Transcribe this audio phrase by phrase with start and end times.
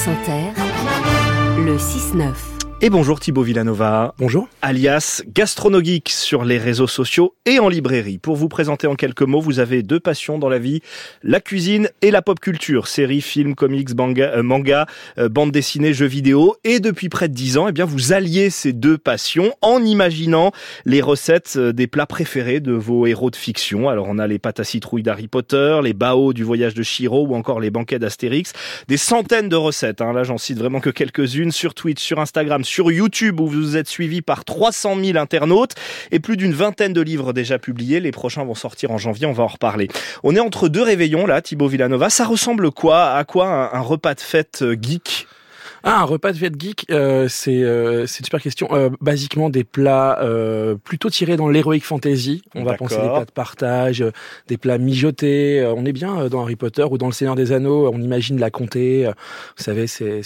[0.00, 0.16] France
[1.58, 2.59] le 6-9.
[2.82, 4.14] Et bonjour Thibaut Villanova.
[4.16, 4.48] Bonjour.
[4.62, 8.16] Alias Gastronogeek sur les réseaux sociaux et en librairie.
[8.16, 10.80] Pour vous présenter en quelques mots, vous avez deux passions dans la vie,
[11.22, 12.88] la cuisine et la pop culture.
[12.88, 14.86] Séries, films, comics, manga, euh, manga
[15.18, 16.56] euh, bande dessinée, jeux vidéo.
[16.64, 20.50] Et depuis près de dix ans, eh bien, vous alliez ces deux passions en imaginant
[20.86, 23.90] les recettes euh, des plats préférés de vos héros de fiction.
[23.90, 27.26] Alors on a les pâtes à citrouille d'Harry Potter, les baos du voyage de Shiro
[27.26, 28.54] ou encore les banquets d'Astérix.
[28.88, 30.00] Des centaines de recettes.
[30.00, 30.14] Hein.
[30.14, 33.88] Là, j'en cite vraiment que quelques-unes sur Twitch, sur Instagram, sur YouTube où vous êtes
[33.88, 35.74] suivi par 300 000 internautes
[36.12, 38.00] et plus d'une vingtaine de livres déjà publiés.
[38.00, 39.88] Les prochains vont sortir en janvier, on va en reparler.
[40.22, 42.10] On est entre deux réveillons là, Thibaut Villanova.
[42.10, 43.10] Ça ressemble quoi?
[43.10, 45.26] À quoi un, un repas de fête euh, geek?
[45.82, 48.68] Ah, un repas de fête geek, euh, c'est euh, c'est une super question.
[48.72, 52.42] Euh, basiquement des plats euh, plutôt tirés dans l'heroic fantasy.
[52.54, 54.12] On va penser des plats de partage, euh,
[54.48, 55.60] des plats mijotés.
[55.60, 57.90] Euh, on est bien dans Harry Potter ou dans Le Seigneur des Anneaux.
[57.92, 59.04] On imagine la comté.
[59.04, 60.20] vous savez, c'est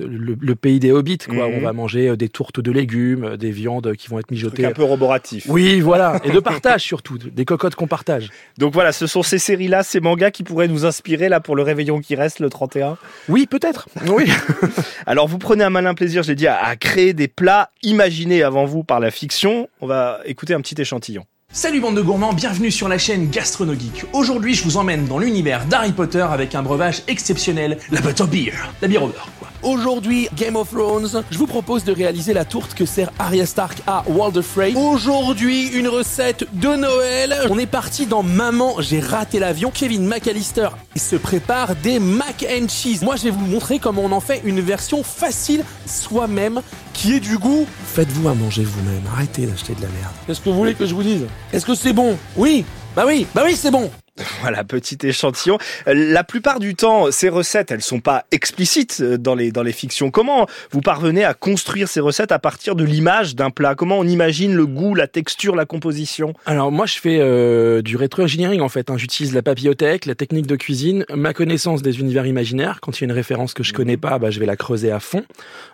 [0.00, 1.18] le, le, pays des hobbits.
[1.18, 1.48] Quoi.
[1.48, 1.58] Mm -hmm.
[1.58, 4.64] On va manger des tourtes de légumes, des viandes qui vont être mijotées.
[4.64, 5.46] Un peu roboratif.
[5.48, 8.30] Oui, voilà, et de partage surtout, des cocottes qu'on partage.
[8.58, 11.62] Donc voilà, ce sont ces séries-là, ces mangas qui pourraient nous inspirer là pour le
[11.62, 12.96] réveillon qui reste le 31.
[13.28, 13.88] Oui, peut-être.
[14.06, 14.26] Oui.
[15.06, 18.84] Alors vous prenez un malin plaisir, j'ai dit, à, créer des plats imaginés avant vous
[18.84, 19.68] par la fiction.
[19.80, 21.24] On va écouter un petit échantillon.
[21.52, 24.06] Salut bande de gourmands, bienvenue sur la chaîne Gastronogeek.
[24.12, 28.88] Aujourd'hui, je vous emmène dans l'univers d'Harry Potter avec un breuvage exceptionnel, la Butterbeer, la
[28.88, 29.02] bière.
[29.38, 29.53] Quoi.
[29.64, 33.78] Aujourd'hui, Game of Thrones, je vous propose de réaliser la tourte que sert Arya Stark
[33.86, 34.74] à Walder Frey.
[34.76, 37.34] Aujourd'hui, une recette de Noël.
[37.48, 39.70] On est parti dans Maman, j'ai raté l'avion.
[39.72, 43.02] Kevin McAllister se prépare des mac and cheese.
[43.02, 46.60] Moi, je vais vous montrer comment on en fait une version facile soi-même
[46.92, 47.66] qui est du goût.
[47.86, 49.02] Faites-vous à manger vous-même.
[49.14, 50.12] Arrêtez d'acheter de la merde.
[50.26, 51.24] Qu'est-ce que vous voulez que je vous dise?
[51.54, 52.18] Est-ce que c'est bon?
[52.36, 52.66] Oui.
[52.94, 53.26] Bah oui.
[53.34, 53.90] Bah oui, c'est bon.
[54.40, 55.58] Voilà, petit échantillon.
[55.86, 60.10] La plupart du temps, ces recettes, elles sont pas explicites dans les dans les fictions.
[60.10, 63.74] Comment vous parvenez à construire ces recettes à partir de l'image d'un plat?
[63.74, 66.34] Comment on imagine le goût, la texture, la composition?
[66.46, 68.90] Alors moi, je fais euh, du rétro-engineering en fait.
[68.90, 68.98] Hein.
[68.98, 72.80] J'utilise la papillothèque, la technique de cuisine, ma connaissance des univers imaginaires.
[72.80, 74.90] Quand il y a une référence que je connais pas, bah, je vais la creuser
[74.90, 75.24] à fond.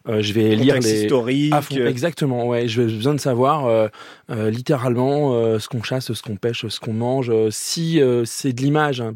[0.09, 1.53] Euh, je vais lire les historiques.
[1.53, 1.75] À fond.
[1.75, 2.47] Exactement.
[2.47, 3.89] Ouais, j'ai besoin de savoir euh,
[4.31, 7.33] euh littéralement euh, ce qu'on chasse, ce qu'on pêche, ce qu'on mange.
[7.51, 9.15] si c'est de l'image, hein.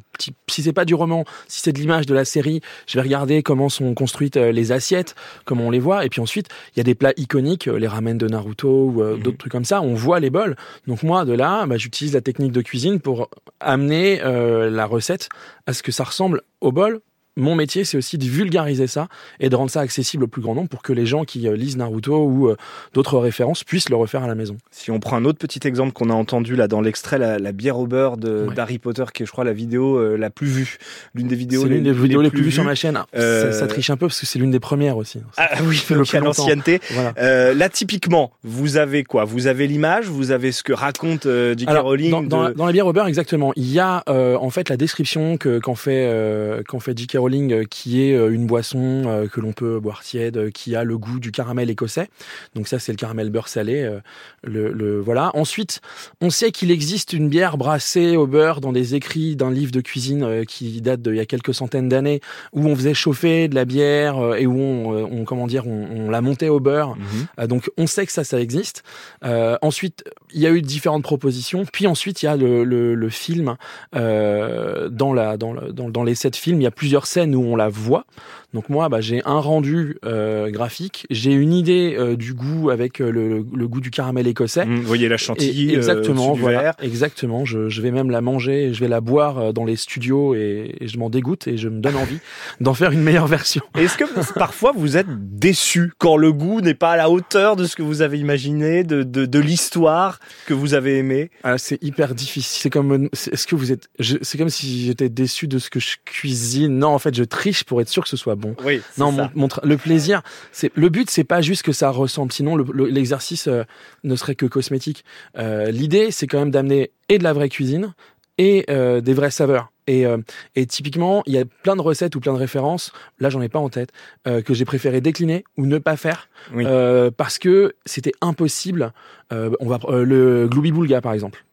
[0.49, 3.43] si c'est pas du roman, si c'est de l'image de la série, je vais regarder
[3.43, 5.15] comment sont construites euh, les assiettes,
[5.45, 7.87] comment on les voit, et puis ensuite il y a des plats iconiques, euh, les
[7.87, 9.21] ramen de Naruto ou euh, mmh.
[9.21, 10.57] d'autres trucs comme ça, on voit les bols.
[10.87, 13.31] Donc moi de là, bah, j'utilise la technique de cuisine pour
[13.61, 15.29] amener euh, la recette
[15.67, 17.01] à ce que ça ressemble au bol
[17.37, 19.09] mon métier, c'est aussi de vulgariser ça
[19.41, 21.57] et de rendre ça accessible au plus grand nombre pour que les gens qui euh,
[21.57, 22.57] lisent Naruto ou euh,
[22.93, 24.57] d'autres références puissent le refaire à la maison.
[24.71, 27.53] Si on prend un autre petit exemple qu'on a entendu là dans l'extrait, la, la,
[27.53, 28.79] bière au beurre d'Harry ouais.
[28.79, 30.79] Potter, qui est, je crois, la vidéo euh, la plus vue,
[31.15, 31.63] l'une des vidéos.
[31.63, 33.01] C'est l'une des vidéos les plus, vues sur ma chaîne.
[33.17, 33.51] Euh...
[33.53, 35.21] Ça, ça, triche un peu parce que c'est l'une des premières aussi.
[35.37, 36.81] Ah oui, donc à l'ancienneté.
[36.93, 37.15] Voilà.
[37.19, 39.25] Euh, là, typiquement, vous avez quoi?
[39.25, 41.71] Vous avez l'image, vous avez ce que raconte J.K.
[41.71, 42.11] Rowling.
[42.11, 42.55] Dans, dans, de...
[42.55, 43.53] dans, la bière au beurre, exactement.
[43.57, 47.24] Il y a en fait la description que qu'en fait qu'en fait J.K.
[47.25, 51.31] Rowling, qui est une boisson que l'on peut boire tiède, qui a le goût du
[51.31, 52.09] caramel écossais.
[52.55, 53.99] Donc ça, c'est le caramel beurre salé.
[54.43, 55.31] Le, le, voilà.
[55.35, 55.81] Ensuite,
[56.21, 59.81] on sait qu'il existe une bière brassée au beurre dans des écrits d'un livre de
[59.81, 62.21] cuisine qui date d'il y a quelques centaines d'années,
[62.53, 66.11] où on faisait chauffer de la bière et où on, on comment dire, on, on,
[66.11, 66.97] la montait au beurre.
[66.97, 67.47] Mmh.
[67.47, 68.83] Donc on sait que ça, ça existe.
[69.25, 71.65] Euh, ensuite, il y a eu différentes propositions.
[71.71, 73.57] Puis ensuite, il y a le, film.
[73.95, 77.43] Euh, dans la dans, le, dans, dans les sept films, il y a plusieurs où
[77.43, 78.07] on la voit
[78.55, 83.01] donc moi, bah, j'ai un rendu euh, graphique, j'ai une idée euh, du goût avec
[83.01, 84.65] euh, le, le, goût du caramel écossais.
[84.65, 85.73] Mmh, vous voyez la chantilly.
[85.73, 86.75] Et exactement, voilà, verre.
[86.81, 87.45] exactement.
[87.45, 90.87] Je, je, vais même la manger, je vais la boire dans les studios et, et
[90.87, 92.21] je m'en dégoûte et je me donne envie
[92.61, 93.63] d'en faire une meilleure version.
[93.77, 94.05] Est-ce que
[94.39, 97.83] parfois vous êtes déçu quand le goût n'est pas à la hauteur de ce que
[97.83, 102.61] vous avez imaginé, de, de, de l'histoire que vous avez aimé ah, C'est hyper difficile.
[102.63, 105.97] C'est comme, est-ce que vous êtes, c'est comme si j'étais déçu de ce que je
[106.05, 106.79] cuisine?
[106.79, 108.55] Non, en fait, je triche pour être sûr que ce soit bon.
[108.65, 112.33] Oui, non, mon, mon, le plaisir, c'est le but, c'est pas juste que ça ressemble.
[112.33, 113.65] Sinon, l'exercice le, le, euh,
[114.05, 115.05] ne serait que cosmétique.
[115.37, 117.93] Euh, L'idée, c'est quand même d'amener et de la vraie cuisine
[118.39, 119.71] et euh, des vraies saveurs.
[119.87, 120.17] Et, euh,
[120.57, 122.91] et, typiquement, il y a plein de recettes ou plein de références,
[123.21, 123.91] là j'en ai pas en tête,
[124.27, 126.65] euh, que j'ai préféré décliner ou ne pas faire oui.
[126.67, 128.93] euh, parce que c'était impossible.
[129.33, 131.45] Euh, on va le Glooby Boulga par exemple.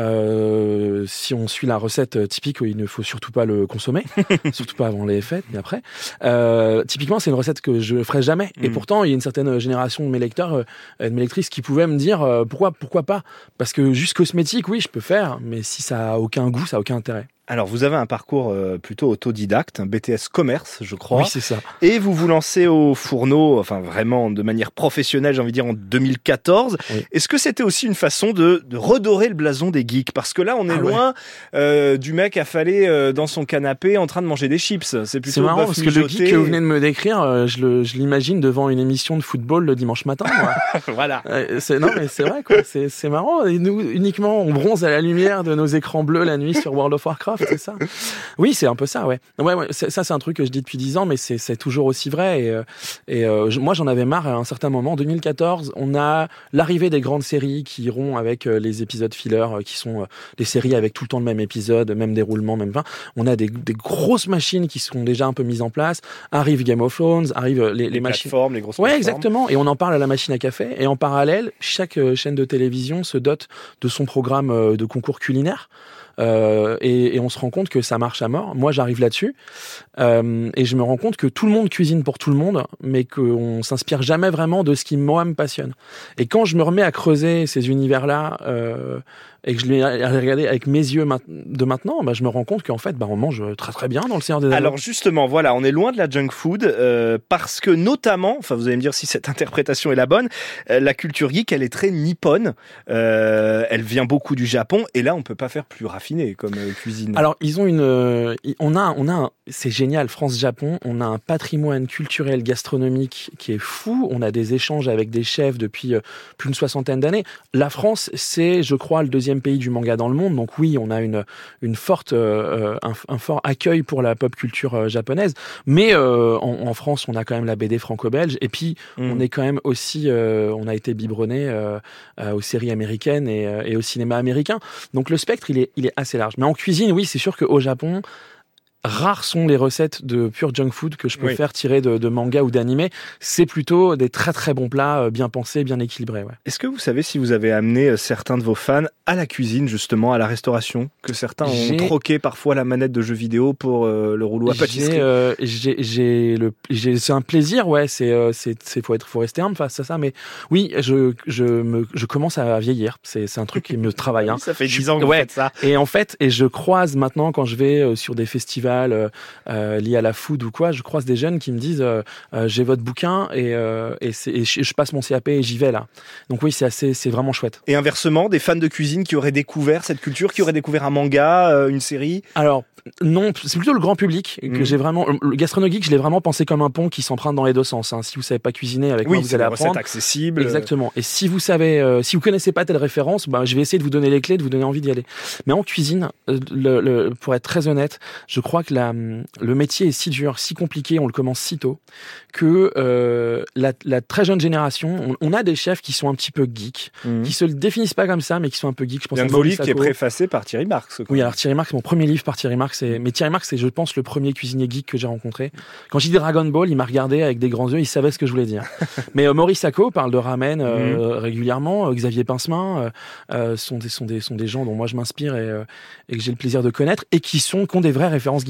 [0.00, 4.04] Euh, si on suit la recette typique, il ne faut surtout pas le consommer,
[4.52, 5.82] surtout pas avant les fêtes, mais après.
[6.22, 8.50] Euh, typiquement, c'est une recette que je ferai jamais.
[8.56, 8.64] Mm.
[8.64, 10.64] Et pourtant, il y a une certaine génération de mes lecteurs, euh,
[11.00, 13.22] de mes lectrices, qui pouvaient me dire euh, pourquoi, pourquoi pas?
[13.58, 16.76] Parce que juste cosmétique, oui, je peux faire, mais si ça a aucun goût, ça
[16.76, 17.28] a aucun intérêt.
[17.50, 21.22] Alors, vous avez un parcours euh, plutôt autodidacte, un BTS commerce, je crois.
[21.22, 21.56] Oui, c'est ça.
[21.82, 25.66] Et vous vous lancez au fourneau, enfin vraiment de manière professionnelle, j'ai envie de dire
[25.66, 26.76] en 2014.
[26.90, 27.04] Oui.
[27.10, 30.12] Est-ce que c'était aussi une façon de, de redorer le blason des geeks?
[30.12, 30.90] Parce que là, on est Ah ouais.
[30.92, 31.14] loin
[31.54, 34.96] euh, du mec affalé euh, dans son canapé en train de manger des chips.
[35.04, 37.96] C'est plutôt marrant parce que le geek que vous venez de me décrire, euh, je
[37.96, 40.26] l'imagine devant une émission de football le dimanche matin.
[40.40, 40.54] moi.
[40.94, 41.22] voilà.
[41.26, 43.44] Euh, non mais c'est vrai quoi, c'est c'est marrant.
[43.44, 46.72] Et nous uniquement on bronze à la lumière de nos écrans bleus la nuit sur
[46.74, 47.74] World of Warcraft, c'est ça
[48.38, 49.20] Oui, c'est un peu ça, ouais.
[49.38, 51.86] Ouais, ouais ça c'est un truc que je dis depuis dix ans, mais c'est toujours
[51.86, 52.42] aussi vrai.
[52.42, 52.62] Et, euh,
[53.08, 54.92] et euh, moi j'en avais marre à un certain moment.
[54.92, 59.36] En 2014, on a l'arrivée des grandes séries qui iront avec euh, les épisodes filler,
[59.52, 60.06] euh, qui sont
[60.36, 62.84] des séries avec tout le temps le même épisode, même déroulement, même fin.
[63.16, 66.00] On a des, des grosses machines qui sont déjà un peu mises en place.
[66.32, 68.30] Arrive Game of Thrones, arrive les, les Les, machines.
[68.30, 69.48] plateformes, les grosses Ouais, exactement.
[69.48, 70.68] Et on en parle à la machine à café.
[70.78, 73.48] Et en parallèle, chaque chaîne de télévision se dote
[73.80, 75.68] de son programme de concours culinaire.
[76.20, 78.54] Euh, et, et on se rend compte que ça marche à mort.
[78.54, 79.34] Moi, j'arrive là-dessus
[79.98, 82.64] euh, et je me rends compte que tout le monde cuisine pour tout le monde,
[82.82, 85.74] mais qu'on s'inspire jamais vraiment de ce qui moi me passionne.
[86.18, 89.00] Et quand je me remets à creuser ces univers-là euh,
[89.44, 92.62] et que je les regarder avec mes yeux de maintenant, bah, je me rends compte
[92.62, 94.56] qu'en fait, bah, on mange très très bien dans le Seigneur des Anneaux.
[94.56, 98.54] Alors justement, voilà, on est loin de la junk food euh, parce que notamment, enfin
[98.54, 100.28] vous allez me dire si cette interprétation est la bonne,
[100.70, 102.54] euh, la culture geek, elle est très nippone,
[102.88, 106.54] euh, elle vient beaucoup du Japon et là on peut pas faire plus raffiné comme
[106.56, 107.16] euh, cuisine.
[107.16, 111.18] Alors ils ont une, euh, on a, on a, c'est génial, France-Japon, on a un
[111.18, 114.08] patrimoine culturel gastronomique qui est fou.
[114.10, 116.00] On a des échanges avec des chefs depuis euh,
[116.38, 117.24] plus d'une soixantaine d'années.
[117.54, 120.34] La France, c'est, je crois, le deuxième pays du manga dans le monde.
[120.34, 121.24] Donc oui, on a une,
[121.62, 125.34] une forte, euh, un, un fort accueil pour la pop culture euh, japonaise.
[125.66, 128.36] Mais euh, en, en France, on a quand même la BD franco-belge.
[128.40, 129.12] Et puis Mm.
[129.12, 131.78] on est quand même aussi, euh, on a été biberonné euh,
[132.20, 134.58] euh, aux séries américaines et, euh, et au cinéma américain.
[134.94, 136.34] Donc le spectre, il est, il est assez large.
[136.38, 138.02] Mais en cuisine, oui, c'est sûr qu'au Japon,
[138.84, 141.36] rares sont les recettes de pure junk food que je peux Oui.
[141.36, 142.90] faire tirer de, de manga ou d'animé.
[143.20, 146.22] C'est plutôt des très très bons plats, euh, bien pensés, bien équilibrés.
[146.22, 146.32] Ouais.
[146.46, 149.26] Est-ce que vous savez si vous avez amené euh, certains de vos fans à la
[149.26, 153.52] cuisine justement, à la restauration, que certains ont troqué parfois la manette de jeux vidéo
[153.52, 154.98] pour euh, le rouleau à pâtisserie?
[155.00, 155.34] euh,
[156.70, 157.88] c'est un plaisir, ouais.
[157.88, 159.98] C'est, euh, c'est, faut être, faut rester humble face à ça.
[159.98, 160.12] Mais
[160.50, 162.98] oui, je, je me, je commence à vieillir.
[163.02, 164.20] C'est, c'est un truc qui me travaille.
[164.30, 164.36] Hein.
[164.38, 165.26] Ça fait Je- 10 ans que ouais.
[165.28, 165.50] ça.
[165.62, 169.08] Et en fait, et je croise maintenant quand je vais sur des festivals euh,
[169.48, 172.02] euh, liés à la food ou quoi, je croise des jeunes qui me disent euh,
[172.46, 173.50] j'ai votre bouquin et,
[174.00, 175.86] et, c'est- et je, passe mon CAP et j'y vais là.
[176.28, 177.60] Donc oui, c'est assez, c'est vraiment chouette.
[177.66, 180.90] Et inversement, des fans de cuisine qui auraient découvert cette culture, qui auraient découvert un
[180.90, 182.22] manga, une série?
[182.34, 182.64] Alors
[183.02, 184.64] non, c'est plutôt le grand public que Mhm.
[184.64, 185.06] j'ai vraiment.
[185.20, 187.92] Le gastronomique, je l'ai vraiment pensé comme un pont qui s'emprunte dans les deux sens.
[187.92, 188.00] hein.
[188.02, 189.76] Si vous savez pas cuisiner avec moi, Oui, vous c'est allez apprendre.
[189.78, 190.40] accessible.
[190.40, 190.90] Exactement.
[190.96, 193.76] Et si vous savez, euh, si vous connaissez pas telle référence, bah, je vais essayer
[193.78, 195.04] de vous donner les clés, de vous donner envie d'y aller.
[195.46, 199.88] Mais en cuisine, le, le- pour être très honnête, je crois que la, le métier
[199.88, 201.78] est si dur, si compliqué, on le commence si tôt,
[202.32, 206.14] que euh, la, la très jeune génération, on, on a des chefs qui sont un
[206.14, 207.22] petit peu geeks, Mhm.
[207.22, 209.02] qui se le définissent pas comme ça, mais qui sont un peu geeks.
[209.04, 210.66] Je pense Il y a un de vos Maurice livres qui est préfacé par Thierry
[210.66, 210.96] Marx.
[210.98, 211.06] quoi.
[211.10, 213.56] Oui, alors Thierry Marx, mon premier livre par Thierry Marx, c'est- mais Thierry Marx, c'est,
[213.56, 215.52] je pense, le premier cuisinier geek que j'ai rencontré.
[215.90, 218.18] Quand j'ai dit Dragon Ball, il m'a regardé avec des grands yeux, il savait ce
[218.18, 218.64] que je voulais dire.
[219.14, 222.90] mais euh, Maurice Sacco parle de ramen euh, régulièrement, euh, Xavier Pincemin
[223.32, 225.64] euh, sont des sont des sont des gens dont moi je m'inspire et,
[226.08, 228.44] et que j'ai le plaisir de connaître et qui sont qui ont des vraies références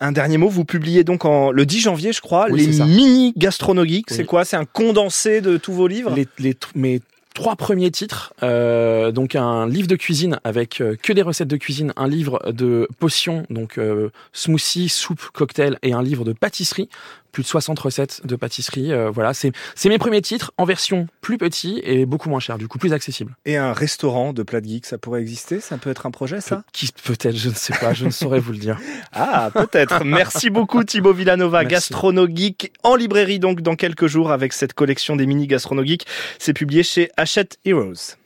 [0.00, 3.32] Un dernier mot, vous publiez donc en, le 10 janvier, je crois, Oui, les mini
[3.36, 4.06] gastronogeeks.
[4.10, 4.16] Oui.
[4.16, 4.44] C'est quoi?
[4.44, 6.12] C'est un condensé de tous vos livres?
[6.14, 7.00] Les, les tr- mes
[7.34, 11.56] trois premiers titres, euh, donc un livre de cuisine avec euh, que des recettes de
[11.56, 16.90] cuisine, un livre de potions, donc euh, smoothie, soupe, cocktail, et un livre de pâtisserie,
[17.32, 18.92] plus de 60 recettes de pâtisserie.
[18.92, 22.58] euh, voilà, c'est c'est mes premiers titres en version plus petit et beaucoup moins cher,
[22.58, 23.34] du coup plus accessible.
[23.46, 25.60] Et un restaurant de plats de geeks, ça pourrait exister?
[25.60, 26.62] Ça peut être un projet, ça?
[26.72, 28.78] Qui peut-être, je ne sais pas, je ne saurais vous le dire.
[29.14, 30.04] Ah, peut-être.
[30.04, 31.74] Merci beaucoup Thibaut Villanova, Merci.
[31.74, 36.04] Gastronogeek, en librairie donc dans quelques jours avec cette collection des mini gastronogeeks.
[36.38, 38.16] C'est publié chez Hachette Heroes.